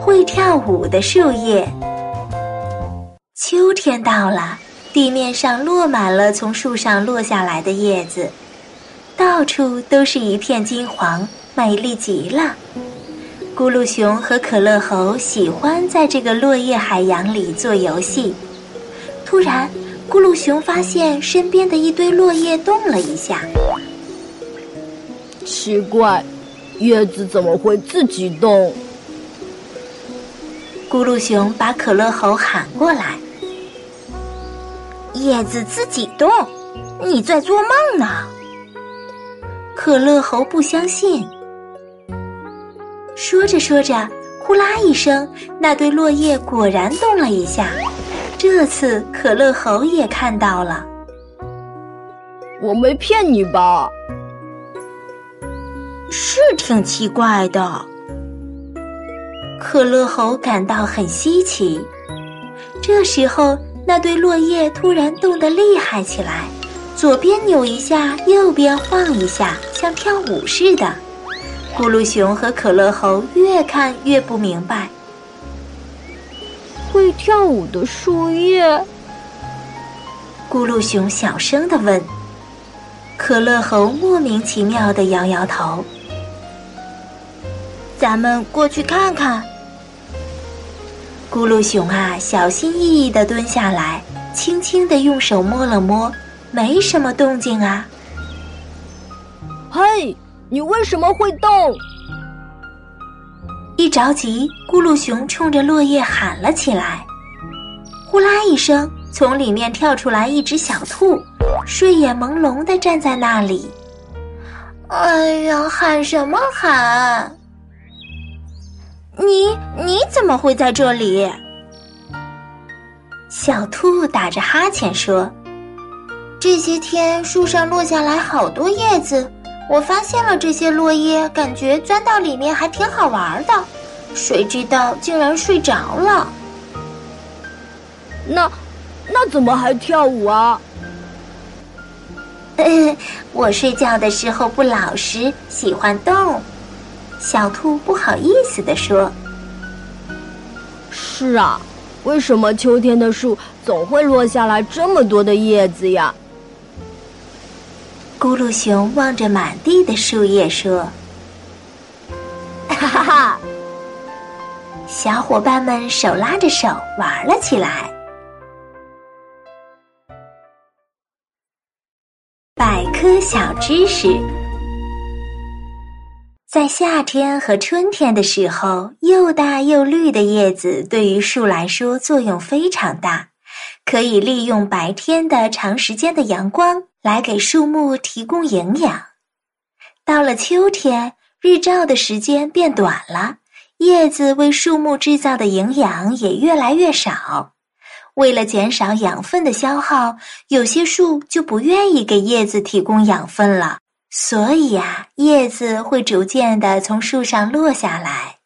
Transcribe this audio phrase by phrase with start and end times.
[0.00, 1.68] 会跳舞的树叶。
[3.34, 4.58] 秋天到了，
[4.92, 8.28] 地面上落满了从树上落下来的叶子，
[9.16, 12.54] 到处都是一片金黄，美丽极了。
[13.54, 18.34] 咕噜熊和可乐猴喜欢在这个落叶海洋里做游戏。
[19.24, 19.68] 突然，
[20.10, 23.40] 咕噜熊发现身边的一堆落叶动了一下。
[25.44, 26.22] 奇怪，
[26.78, 28.72] 叶子怎么会自己动？
[30.88, 33.18] 咕噜熊把可乐猴喊过来
[35.14, 36.30] ：“叶子自己动？
[37.02, 38.06] 你在做梦呢？”
[39.74, 41.26] 可乐猴不相信。
[43.16, 44.08] 说着说着，
[44.44, 45.28] 呼啦一声，
[45.58, 47.68] 那堆落叶果然动了一下。
[48.38, 50.86] 这次可乐猴也看到了，
[52.62, 53.88] 我没骗你吧？
[56.10, 57.84] 是挺奇怪的。
[59.68, 61.84] 可乐猴感到很稀奇。
[62.80, 66.44] 这时候，那堆落叶突然动得厉害起来，
[66.94, 70.94] 左边扭一下，右边晃一下，像跳舞似的。
[71.76, 74.88] 咕噜熊和可乐猴越看越不明白。
[76.92, 78.64] 会跳舞的树叶，
[80.48, 82.00] 咕噜熊小声的问。
[83.16, 85.84] 可乐猴莫名其妙的摇摇头。
[87.98, 89.42] 咱们过去看看。
[91.30, 94.02] 咕噜熊啊，小心翼翼地蹲下来，
[94.34, 96.10] 轻轻地用手摸了摸，
[96.50, 97.86] 没什么动静啊。
[99.70, 100.16] 嘿，
[100.48, 101.50] 你为什么会动？
[103.76, 107.04] 一着急，咕噜熊冲着落叶喊了起来。
[108.08, 111.20] 呼啦一声，从里面跳出来一只小兔，
[111.66, 113.70] 睡眼朦胧地站在那里。
[114.88, 117.35] 哎呀，喊什么喊？
[119.18, 121.30] 你你怎么会在这里？
[123.28, 125.30] 小兔打着哈欠说
[126.40, 129.30] ：“这些天树上落下来好多叶子。”
[129.68, 133.52] 我发现了这些落叶，感觉钻到里面还挺好玩的，
[134.14, 136.28] 谁知道竟然睡着了。
[138.28, 138.48] 那，
[139.12, 140.60] 那怎么还跳舞啊？
[143.32, 146.40] 我睡觉的时候不老实，喜欢动。
[147.18, 149.10] 小兔不好意思地说
[150.90, 151.60] ：“是啊，
[152.04, 156.14] 为什么秋天的树总会落下来这么多的叶子呀？”
[158.18, 160.88] 咕噜熊望着满地的树叶说
[162.68, 163.38] ：“哈哈哈！”
[164.88, 167.90] 小伙伴们手拉着手玩了起来。
[172.54, 174.08] 百科小知识：
[176.56, 183.28] 在夏天和春天的时候，又大又绿的叶子对于树来说作用非常大，
[183.84, 186.84] 可以利用白天的长时间的阳光。
[187.02, 189.02] 来给树木提供营养。
[190.02, 191.12] 到了秋天，
[191.42, 193.36] 日照的时间变短了，
[193.76, 197.52] 叶子为树木制造的营养也越来越少。
[198.14, 200.16] 为了减少养分的消耗，
[200.48, 203.76] 有些树就不愿意给叶子提供养分了。
[204.18, 208.36] 所以呀，叶子会逐渐的从树上落下来。